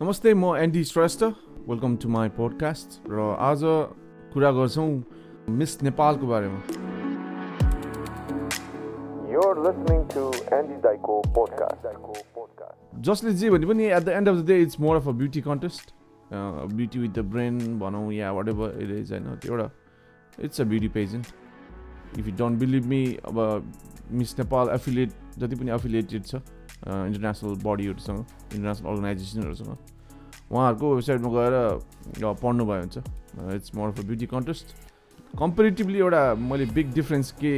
नमस्ते 0.00 0.32
म 0.34 0.44
Andy 0.56 0.82
Shrestha. 0.84 1.22
Welcome 1.68 1.94
to 2.02 2.08
my 2.08 2.28
podcast 2.36 2.94
र 3.08 3.24
आज 3.40 3.60
कुरा 4.32 4.50
गर्छौँ 4.50 4.86
मिस 5.56 5.82
नेपालको 5.82 6.26
बारेमा. 6.26 6.60
जसले 13.00 13.32
जे 13.32 13.50
भने 13.50 13.66
पनि 13.66 13.84
at 13.84 14.02
the 14.02 14.08
end 14.08 14.28
of 14.28 14.36
the 14.36 14.46
day 14.46 14.60
it's 14.62 14.80
more 14.80 14.96
of 14.96 15.08
a 15.08 15.12
beauty 15.20 15.40
contest 15.40 15.94
beauty 16.32 16.98
with 16.98 17.10
the 17.10 17.24
brain 17.30 17.78
भनौँ 17.78 18.12
या 18.12 18.32
वाट 18.32 18.48
एभर 18.48 18.82
इट 18.82 18.90
इज 18.98 19.12
होइन 19.12 19.36
त्यो 19.36 19.52
एउटा 19.52 19.70
it's 20.44 20.60
a 20.60 20.64
beauty 20.64 20.88
pageant 20.96 22.18
if 22.18 22.26
you 22.26 22.34
don't 22.38 22.58
believe 22.60 22.86
me 22.86 23.04
अब 23.24 23.72
मिस 24.12 24.38
नेपाल 24.38 24.74
एफिलिएट 24.74 25.38
जति 25.38 25.56
पनि 25.56 25.70
affiliated 25.70 26.24
छ 26.24 26.42
international 26.82 27.54
बडीहरूसँग 27.64 28.18
international 28.54 28.88
अर्गनाइजेसनहरूसँग 28.90 29.72
उहाँहरूको 30.52 30.94
वेबसाइटमा 30.94 31.30
गएर 31.32 31.54
पढ्नुभयो 32.42 32.80
हुन्छ। 32.80 32.98
It's 33.56 33.74
more 33.74 33.88
of 33.88 33.98
a 34.00 34.02
beauty 34.06 34.26
contest 34.26 34.66
comparatively 35.38 35.98
एउटा 35.98 36.22
मैले 36.34 36.66
बिग 36.76 36.92
डिफ्रेन्स 36.94 37.30
के 37.40 37.52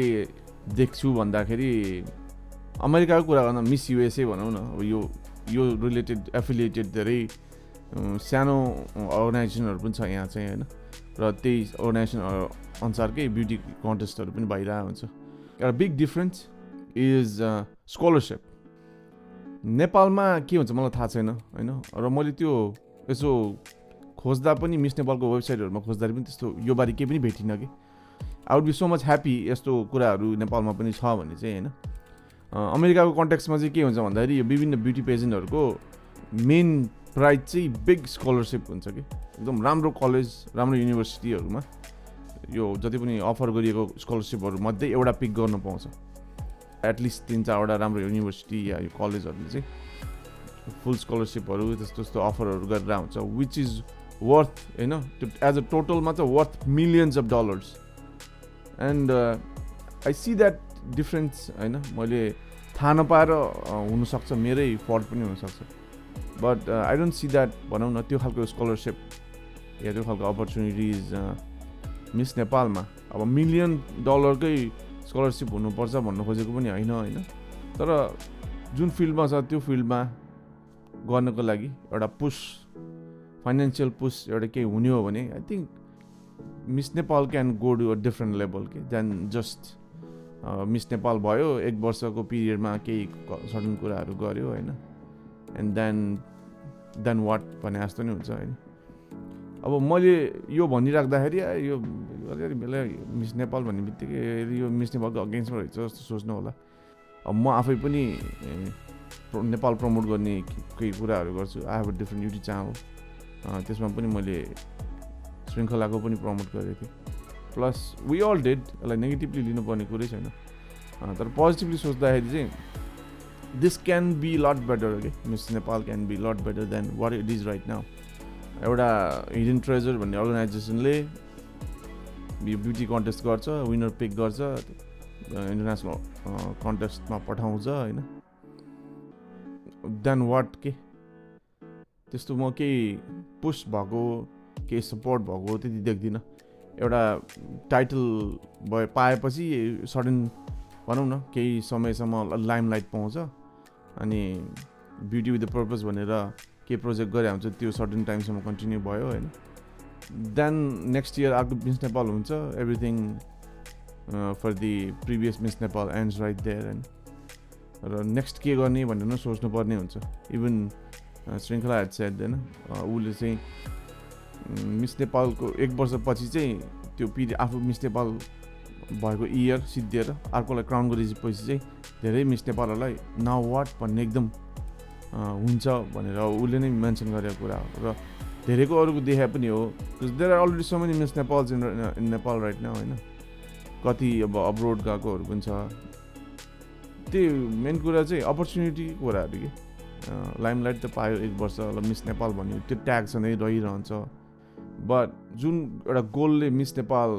देख्छु 0.78 1.12
भन्दाखेरि 1.14 1.72
अमेरिकाको 2.82 3.24
कुरा 3.26 3.42
गर्दा 3.42 3.60
मिस 3.60 3.90
युएसए 3.90 4.24
भनौँ 4.24 4.50
न 4.52 4.56
अब 4.74 4.82
यो 4.84 5.00
यो 5.50 5.64
रिलेटेड 5.82 6.30
एफिलिएटेड 6.36 6.86
धेरै 6.92 7.18
सानो 8.22 8.56
अर्गनाइजेसनहरू 8.96 9.78
पनि 9.78 9.92
छ 9.92 10.00
यहाँ 10.08 10.26
चाहिँ 10.26 10.48
होइन? 10.48 10.62
र 11.20 11.30
त्यही 11.42 11.58
अर्गनाइजेसन 11.78 12.20
अनुसारकै 12.82 13.28
ब्युटी 13.28 13.56
कन्टेस्टहरू 13.82 14.30
पनि 14.32 14.46
भइरहेको 14.46 14.86
हुन्छ। 14.86 15.02
एउटा 15.60 15.70
बिग 15.78 15.96
डिफ्रेन्स 15.96 16.34
इज 16.96 17.38
स्कलरसिप 17.94 18.40
नेपालमा 19.64 20.24
के 20.44 20.56
हुन्छ 20.56 20.72
मलाई 20.72 20.90
थाहा 20.92 21.06
छैन 21.08 21.28
होइन? 21.28 21.70
र 21.96 22.08
मैले 22.08 22.32
त्यो 22.36 22.52
यसो 23.10 23.30
खोज्दा 24.20 24.54
पनि 24.60 24.76
मिस 24.76 24.98
नेपालको 24.98 25.24
वेबसाइटहरूमा 25.34 25.80
खोज्दाखेरि 25.80 26.12
पनि 26.14 26.24
त्यस्तो 26.24 26.46
यो 26.68 26.74
बारे 26.74 26.92
केही 26.92 27.08
पनि 27.08 27.18
भेटिनँ 27.18 27.56
कि। 27.58 27.68
I 28.44 28.54
would 28.54 28.64
be 28.64 28.72
so 28.72 28.86
much 28.86 29.04
happy 29.04 29.34
यस्तो 29.48 29.72
कुराहरू 29.92 30.34
नेपालमा 30.36 30.72
पनि 30.76 30.92
छ 30.92 31.04
भने 31.16 31.36
चाहिँ 31.40 31.54
होइन? 31.54 31.72
अमेरिकाको 32.52 33.12
कन्ट्याक्समा 33.12 33.56
चाहिँ 33.56 33.72
के 33.72 33.82
हुन्छ 33.82 33.98
भन्दाखेरि 33.98 34.38
यो 34.38 34.44
विभिन्न 34.44 34.76
ब्युटी 34.84 35.02
पेजेन्टहरूको 35.02 35.62
मेन 36.44 36.68
प्राइज 37.16 37.40
चाहिँ 37.40 37.68
बिग 37.88 38.06
स्कलरसिप 38.06 38.64
हुन्छ 38.68 38.88
कि। 38.88 39.00
एकदम 39.00 39.62
राम्रो 39.64 39.90
कलेज 39.96 40.28
राम्रो 40.56 40.76
युनिभर्सिटीहरूमा 40.76 41.60
यो 42.52 42.64
जति 42.84 42.98
पनि 42.98 43.18
अफर 43.24 43.50
गरिएको 43.50 43.82
स्कलरसिपहरू 43.98 44.58
मध्ये 44.60 44.90
एउटा 44.92 45.12
पिक 45.24 45.34
गर्न 45.34 45.60
पाउँछ। 45.60 45.86
एटलिस्ट 46.90 47.22
तिन 47.28 47.42
चारवटा 47.44 47.76
राम्रो 47.82 48.00
युनिभर्सिटी 48.00 48.58
या 48.70 48.78
यो 48.84 48.90
कलेजहरूले 48.98 49.50
चाहिँ 49.52 49.66
फुल 50.84 50.96
स्कलरसिपहरू 50.96 51.74
त्यस्तो 51.74 51.96
त्यस्तो 51.96 52.20
अफरहरू 52.20 52.66
गरेर 52.72 52.92
हुन्छ 52.92 53.16
विच 53.40 53.58
इज 53.58 53.72
वर्थ 54.22 54.54
होइन 54.78 54.92
त्यो 55.20 55.28
एज 55.48 55.58
अ 55.58 55.64
टोटलमा 55.70 56.12
चाहिँ 56.12 56.30
worth 56.34 56.52
millions 56.78 57.18
of 57.18 57.24
dollars 57.34 57.74
and 58.88 59.10
I 59.12 60.12
see 60.12 60.34
that 60.34 60.58
difference 60.96 61.50
होइन 61.58 61.76
मैले 61.98 62.22
थाहा 62.76 62.92
नपाएर 62.92 63.30
हुनसक्छ 63.90 64.32
मेरै 64.44 64.68
फल्ट 64.86 65.04
पनि 65.10 65.22
हुनसक्छ. 65.26 65.58
But 66.42 66.68
I 66.70 66.96
don't 66.96 67.14
see 67.14 67.28
that 67.28 67.50
भनौँ 67.70 67.90
न 67.92 68.00
त्यो 68.08 68.18
खालको 68.18 68.46
स्कलरसिप 68.52 68.96
या 69.84 69.92
त्यो 69.92 70.02
खालको 70.04 70.24
अपर्च्युनिटिज 70.24 71.14
मिस 72.14 72.36
नेपालमा 72.38 72.82
अब 73.14 73.20
मिलियन 73.36 73.76
डलरकै 74.06 74.56
स्कलरसिप 75.14 75.50
हुनुपर्छ 75.52 75.94
भन्नु 76.02 76.22
खोजेको 76.26 76.52
पनि 76.52 76.68
होइन 76.74 76.90
होइन। 76.90 77.18
तर 77.78 77.88
जुन 78.74 78.88
फिल्डमा 78.90 79.26
छ 79.30 79.46
त्यो 79.46 79.58
फिल्डमा 79.62 79.98
गर्नको 81.06 81.42
लागि 81.42 81.68
एउटा 81.94 82.06
पुस 82.18 82.36
फाइनेन्सियल 83.44 83.90
पुस 83.94 84.14
एउटा 84.28 84.46
केही 84.50 84.66
हुने 84.66 84.88
हो 84.88 85.02
भने 85.04 85.22
I 85.30 85.40
think 85.50 86.66
Miss 86.66 86.94
Nepal 86.96 87.26
can 87.30 87.54
go 87.62 87.74
to 87.74 87.90
a 87.90 87.94
different 88.02 88.36
level 88.36 88.66
के 88.74 88.80
देन 88.90 89.28
जस्ट 89.30 89.60
मिस 90.74 90.90
नेपाल 90.92 91.18
भयो 91.22 91.48
एक 91.62 91.74
वर्षको 91.80 92.22
पिरियडमा 92.34 92.76
केही 92.82 93.06
सडन 93.52 93.74
कुराहरू 93.80 94.14
गऱ्यो 94.18 94.46
होइन। 94.48 94.70
एन्ड 95.58 95.74
देन 95.74 95.96
देन 96.98 97.18
वाट 97.22 97.42
भने 97.62 97.78
जस्तो 97.80 98.02
नि 98.02 98.12
हुन्छ 98.12 98.30
होइन। 98.30 98.56
अब 99.64 99.72
मैले 99.92 100.14
यो 100.50 100.66
भनिराख्दाखेरि 100.68 101.40
यो 101.68 101.78
अलिअलि 102.32 102.54
बेला 102.62 102.78
मिस 103.20 103.34
नेपाल 103.42 103.62
भन्ने 103.68 103.82
बित्तिकै 103.88 104.20
यो 104.60 104.68
मिस 104.80 104.94
नेपालको 104.94 105.20
अगेन्स्टमा 105.28 105.58
रहेछ 105.58 105.74
जस्तो 105.78 106.00
सोच्नु 106.10 106.32
होला 106.34 106.52
अब 107.26 107.34
म 107.34 107.46
आफै 107.60 107.76
पनि 107.84 108.02
नेपाल 109.34 109.74
प्रमोट 109.80 110.04
गर्ने 110.12 110.34
केही 110.78 110.90
कुराहरू 110.98 111.34
गर्छु 111.34 111.58
I 111.66 111.76
have 111.78 111.88
a 111.88 111.98
different 111.98 112.24
YouTube 112.24 112.42
channel 112.44 113.62
त्यसमा 113.66 113.88
पनि 113.96 114.08
मैले 114.16 114.36
श्रृङ्खलाको 115.52 115.98
पनि 116.04 116.16
प्रमोट 116.24 116.48
गरेको 116.54 116.74
थिएँ. 116.80 116.92
प्लस 117.54 117.78
वी 118.10 118.20
अल 118.28 118.40
डेड 118.42 118.60
यसलाई 118.60 118.96
नेगेटिभली 118.96 119.42
लिनुपर्ने 119.48 119.84
कुरै 119.90 120.06
छैन। 120.08 120.26
अँ, 120.26 121.14
तर 121.18 121.28
पोजिटिभली 121.36 121.76
सोच्दाखेरि 121.76 122.30
चाहिँ 122.30 123.60
this 123.60 123.76
can 123.86 124.12
be 124.20 124.36
lot 124.38 124.58
better 124.68 125.00
के 125.00 125.10
Miss 125.30 125.50
Nepal 125.52 125.82
can 125.82 126.06
be 126.06 126.16
lot 126.26 126.40
better 126.46 126.64
than 126.72 126.90
what 126.98 127.12
it 127.12 127.30
is 127.30 127.46
right 127.46 127.68
now 127.68 127.82
एउटा 128.66 128.88
हिडन 129.34 129.58
ट्रेजर 129.66 129.96
भन्ने 129.98 130.16
अर्गनाइजेसनले 130.16 130.94
ब्युटी 132.44 132.86
कन्टेस्ट 132.86 133.24
गर्छ 133.24 133.48
विनर 133.68 133.88
पिक 133.98 134.14
गर्छ 134.16 134.40
इन्टरनेसनल 134.40 136.54
कन्टेस्टमा 136.62 137.18
पठाउँछ 137.28 137.68
होइन। 137.68 138.02
देन 140.04 140.22
वाट 140.22 140.56
के? 140.62 140.70
त्यस्तो 142.10 142.34
म 142.34 142.50
केही 142.52 142.96
पुस 143.42 143.64
भएको 143.68 144.28
केही 144.68 144.82
सपोर्ट 144.82 145.22
भएको 145.22 145.58
त्यति 145.58 145.78
देख्दिनँ। 145.84 146.20
एउटा 146.80 147.02
टाइटल 147.70 147.98
भए 148.70 148.86
पाएपछि 148.94 149.46
सडन 149.86 150.24
भनौँ 150.88 151.06
न 151.06 151.20
केही 151.34 151.60
समयसम्म 151.62 152.44
लाइमलाइट 152.46 152.84
पाउँछ। 152.92 153.16
अनि 154.02 154.20
ब्युटी 155.02 155.30
विथ 155.30 155.38
द 155.38 155.50
पर्पज 155.52 155.84
भनेर 155.84 156.10
के 156.68 156.76
प्रोजेक्ट 156.76 157.12
गरे 157.12 157.30
हुन्छ 157.30 157.46
त्यो 157.58 157.70
सर्टन 157.70 158.04
टाइमसम्म 158.04 158.40
कन्टिन्यू 158.40 158.80
भयो 158.80 159.06
होइन। 159.06 159.30
देन 160.12 160.54
नेक्स्ट 160.94 161.18
इयर 161.18 161.32
अर्को 161.32 161.54
मिस 161.64 161.82
नेपाल 161.82 162.06
हुन्छ. 162.08 162.30
Everything 162.60 162.96
for 164.40 164.52
the 164.54 164.74
previous 165.04 165.40
Miss 165.40 165.60
Nepal 165.62 165.90
ends 165.96 166.20
right 166.20 166.40
there 166.42 166.64
होइन 166.64 166.82
र 167.84 168.02
नेक्स्ट 168.04 168.38
के 168.42 168.54
गर्ने 168.56 168.84
भनेर 168.84 169.06
नै 169.06 169.16
सोच्नुपर्ने 169.16 169.74
हुन्छ. 169.76 169.96
इभन 170.32 170.68
श्रृङ्खला 171.40 171.78
हेड 171.78 171.90
सेट 171.90 172.20
होइन 172.20 172.34
उसले 172.94 173.12
चाहिँ 173.14 173.38
मिस 174.80 174.98
नेपालको 175.00 175.52
एक 175.64 175.70
वर्षपछि 175.80 176.28
चाहिँ 176.28 176.58
त्यो 176.96 177.06
पिरियड 177.08 177.36
आफू 177.40 177.58
मिस 177.60 177.82
नेपाल 177.84 178.08
भएको 179.00 179.26
इयर 179.26 179.60
सिद्धिएर 179.74 180.10
अर्कोलाई 180.34 180.64
क्राउन 180.64 180.90
गरेपछि 180.90 181.46
चाहिँ 181.46 181.60
धेरै 182.02 182.24
मिस 182.24 182.46
नेपालहरूलाई 182.48 182.96
नाउ 183.24 183.42
वाट 183.50 183.68
भन्ने 183.80 184.02
एकदम 184.02 184.28
अँ, 185.14 185.32
हुन्छ 185.40 185.66
भनेर 185.94 186.18
उसले 186.20 186.58
नै 186.58 186.68
मेन्सन 186.68 187.12
गरेको 187.12 187.40
कुरा 187.40 187.56
हो. 187.56 187.66
र 187.84 187.94
धेरैको 188.46 188.74
अरूको 188.76 189.00
देखा 189.00 189.26
पनि 189.34 189.46
हो। 189.46 189.60
There 190.02 190.30
are 190.32 190.38
already 190.38 190.62
so 190.62 190.78
many 190.78 190.98
Miss 190.98 191.16
Nepal 191.16 191.42
in 191.52 192.08
Nepal 192.10 192.40
right 192.40 192.58
न 192.62 192.66
होइन। 192.76 192.96
कति 193.84 194.10
अब 194.22 194.36
अब्रोड 194.36 194.78
गएकोहरू 194.82 195.24
पनि 195.24 195.40
छ। 195.40 195.48
त्यही 197.10 197.28
मेन 197.64 197.78
कुरा 197.82 198.02
चाहिँ 198.02 198.22
अपर्च्युनिटीको 198.22 199.00
कुराहरू 199.00 199.38
कि। 199.40 199.50
लाइमलाइट 200.42 200.76
त 200.80 200.86
पायो 200.92 201.16
एक 201.24 201.32
वर्ष 201.40 201.56
ल 201.60 201.80
मिस 201.88 202.04
नेपाल 202.06 202.30
भन्यो 202.36 202.58
त्यो 202.68 202.76
ट्याग 202.84 203.04
सधैँ 203.08 203.36
रहिरहन्छ। 203.40 203.92
बट 204.88 205.08
जुन 205.40 205.56
एउटा 205.88 206.00
गोलले 206.12 206.50
मिस 206.50 206.76
नेपाल 206.78 207.10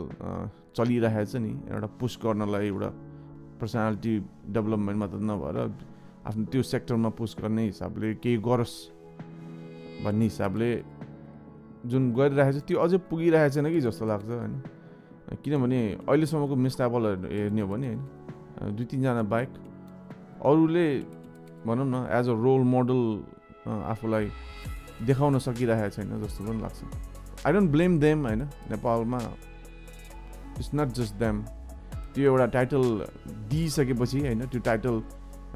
चलिरहेको 0.77 1.25
छ 1.25 1.35
नि 1.41 1.51
एउटा 1.73 1.87
पुस 1.99 2.13
गर्नलाई 2.23 2.65
एउटा 2.67 2.89
पर्सनालिटी 3.57 4.13
डेभलपमेन्ट 4.53 4.97
मात्र 4.99 5.17
नभएर 5.25 5.57
आफ्नो 6.27 6.43
त्यो 6.51 6.61
सेक्टरमा 6.61 7.09
पुस 7.17 7.35
गर्ने 7.41 7.63
हिसाबले 7.65 8.13
केही 8.21 8.37
गरोस् 8.45 8.75
भन्ने 10.05 10.25
हिसाबले 10.25 10.69
जुन 11.91 12.03
गरिरहेको 12.13 12.59
छ 12.59 12.63
त्यो 12.67 12.77
अझै 12.79 12.97
पुगिरहेको 13.09 13.53
छैन 13.55 13.67
कि 13.73 13.81
जस्तो 13.81 14.05
लाग्छ 14.05 14.25
होइन। 14.25 14.53
किनभने 15.43 15.79
अहिलेसम्मको 16.09 16.55
मिस 16.55 16.75
नेपालहरू 16.81 17.27
हेर्ने 17.33 17.61
हो 17.61 17.67
भने 17.67 17.87
होइन 17.87 18.75
दुई 18.75 18.85
तिनजना 18.91 19.23
बाहेक 19.33 19.49
अरूले 20.45 20.87
भनौँ 21.65 21.87
न 21.87 21.95
एज 22.17 22.29
अ 22.29 22.35
रोल 22.45 22.61
मोडल 22.73 23.01
आफूलाई 23.93 24.25
देखाउन 25.01 25.37
सकिरहेको 25.47 25.89
छैन 25.95 26.21
जस्तो 26.23 26.41
पनि 26.45 26.61
लाग्छ। 26.61 26.79
आई 27.45 27.53
डोन्ट 27.53 27.69
ब्लेम 27.71 27.99
देम 27.99 28.25
होइन 28.27 28.41
नेपालमा 28.71 29.19
इट्स 30.59 30.69
नट 30.75 30.89
जस्ट 30.99 31.13
देम 31.21 31.41
त्यो 32.13 32.23
एउटा 32.31 32.45
टाइटल 32.55 32.83
दिइसकेपछि 33.49 34.19
होइन 34.25 34.45
त्यो 34.47 34.61
टाइटल 34.69 34.95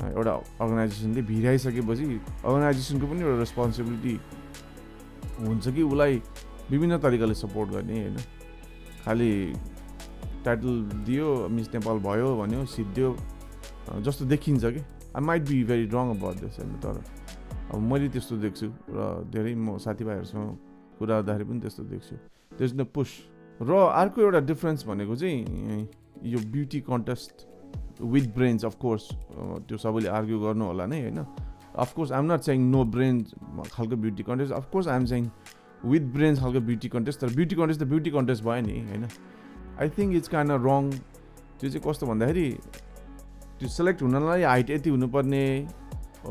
एउटा 0.10 0.34
अर्गनाइजेसनले 0.64 1.22
भिराइसकेपछि 1.30 2.06
अर्गनाइजेसनको 2.46 3.06
पनि 3.08 3.22
एउटा 3.22 3.40
रेस्पोन्सिबिलिटी 3.40 4.16
हुन्छ 5.40 5.68
कि 5.76 5.82
उसलाई 5.84 6.22
विभिन्न 6.72 6.98
तरिकाले 7.00 7.34
सपोर्ट 7.34 7.70
गर्ने 7.72 8.00
होइन? 8.00 8.18
खालि 9.06 9.32
टाइटल 10.46 10.74
दियो 11.06 11.28
मिस 11.50 11.68
नेपाल 11.74 11.98
भयो 12.00 12.36
भन्यो 12.38 12.66
सिद्धियो 12.66 13.10
जस्तो 14.06 14.26
देखिन्छ 14.26 14.66
कि। 14.66 14.82
I 15.16 15.22
might 15.26 15.42
be 15.50 15.64
very 15.64 15.86
wrong 15.94 16.06
about 16.16 16.36
this 16.44 16.60
होइन? 16.60 16.74
तर 16.84 16.96
अब 17.74 17.80
मैले 17.82 18.10
त्यस्तो 18.10 18.36
देख्छु 18.38 18.68
र 18.90 19.00
धेरै 19.34 19.54
म 19.56 19.78
साथीभाइहरूसँग 19.78 20.48
कुरा 21.00 21.16
गर्दाखेरि 21.22 21.46
पनि 21.50 21.60
त्यस्तो 21.62 21.84
देख्छु। 21.84 22.16
त्यस 22.58 22.74
न 22.76 22.84
पुस 22.94 23.10
र 23.62 23.72
अर्को 23.74 24.22
एउटा 24.22 24.40
डिफरेन्स 24.46 24.86
भनेको 24.88 25.16
चाहिँ 25.16 25.88
यो 26.24 26.40
beauty 26.52 26.80
contest 26.88 27.36
with 28.02 28.26
brains 28.36 28.66
of course 28.66 29.04
त्यो 29.68 29.78
सबैले 29.78 30.10
आर्ग्यु 30.10 30.40
गर्नु 30.40 30.66
होला 30.66 30.86
नै 30.86 31.00
होइन? 31.02 31.20
अफकोर्स 31.76 32.12
आइम 32.12 32.32
नट 32.32 32.40
चाहिँ 32.42 32.60
नो 32.62 32.84
ब्रेन 32.88 33.24
खालको 33.68 33.96
beauty 33.98 34.24
contest 34.24 34.54
of course 34.54 34.88
I'm 34.88 35.06
चाहिँ 35.06 35.32
विथ 35.86 36.02
ब्रेन्स 36.14 36.40
खालको 36.40 36.60
ब्युटी 36.62 36.90
कन्टेस्ट 36.90 37.20
तर 37.20 37.34
ब्युटी 37.36 37.56
कन्टेस्ट 37.56 37.82
त 37.82 37.88
ब्युटी 37.88 38.12
कन्टेस्ट 38.12 38.44
भयो 38.44 38.62
नि 38.62 38.80
होइन 38.82 39.08
आई 39.80 39.90
थिङ्क 39.90 40.16
इट्स 40.16 40.28
कान 40.30 40.52
रङ 40.62 40.90
त्यो 40.92 41.70
चाहिँ 41.70 41.82
कस्तो 41.84 42.06
भन्दाखेरि 42.06 42.48
त्यो 43.60 43.70
सेलेक्ट 43.70 44.02
हुनलाई 44.02 44.44
हाइट 44.44 44.70
यति 44.70 44.90
हुनुपर्ने 44.90 45.44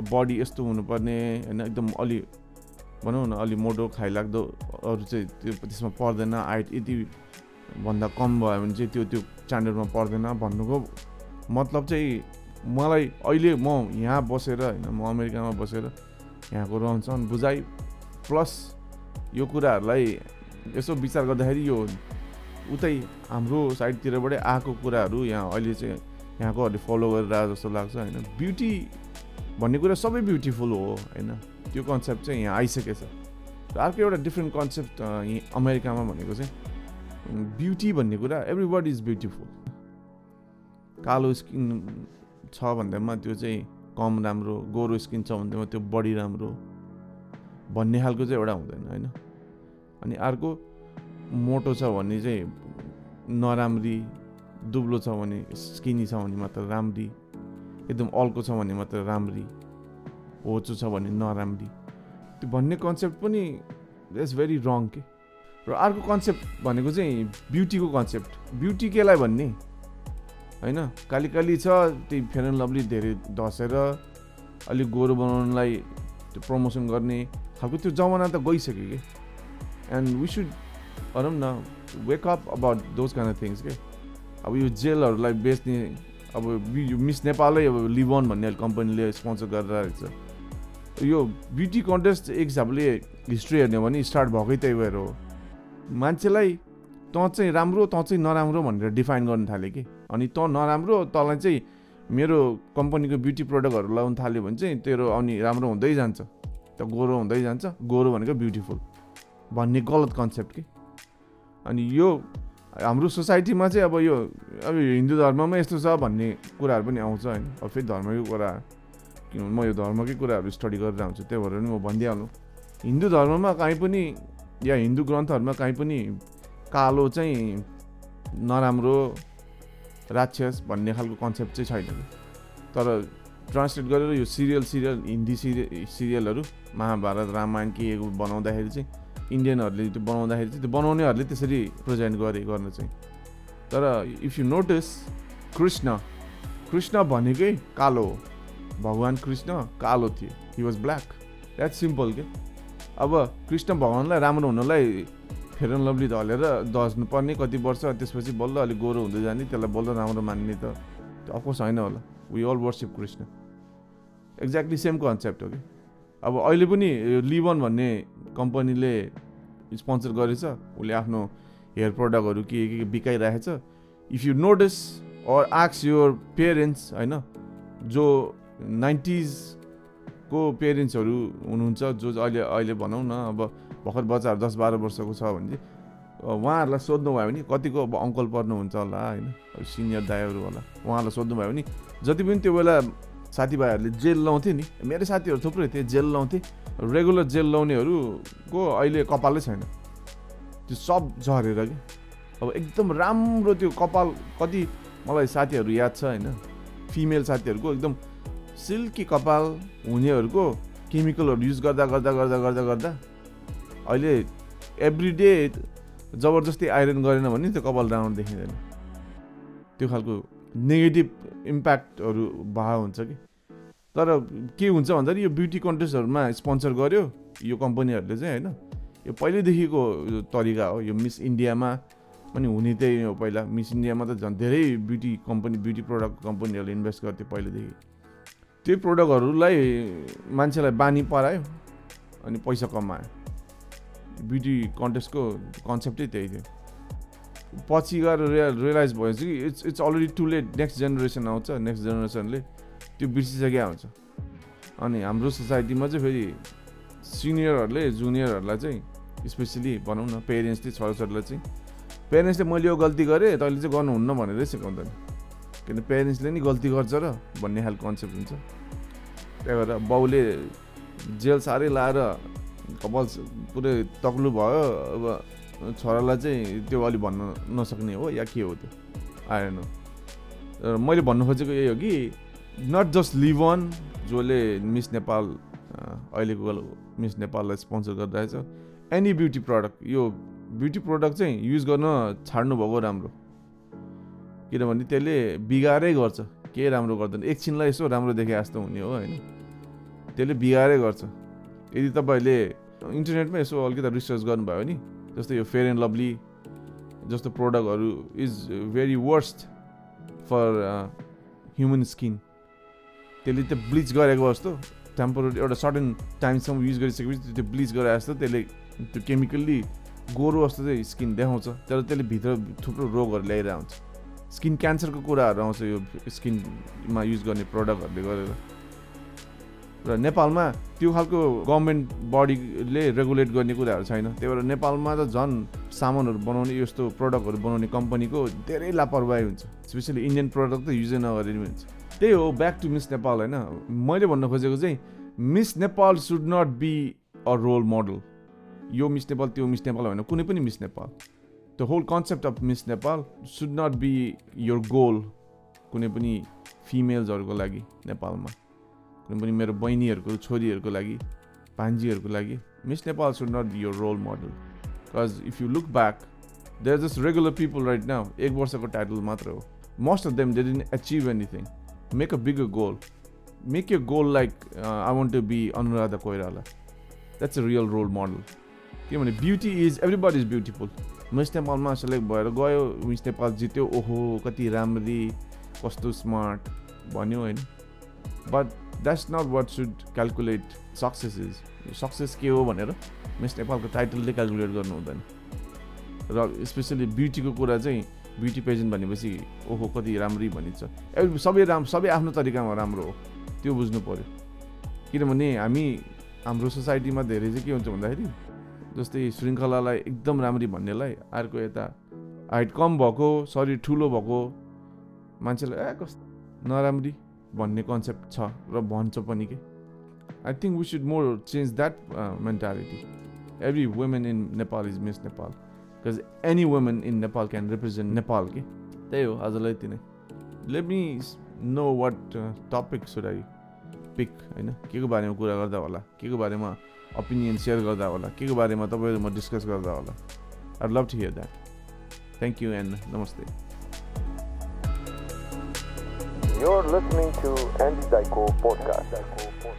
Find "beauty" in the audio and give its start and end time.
379.20-379.50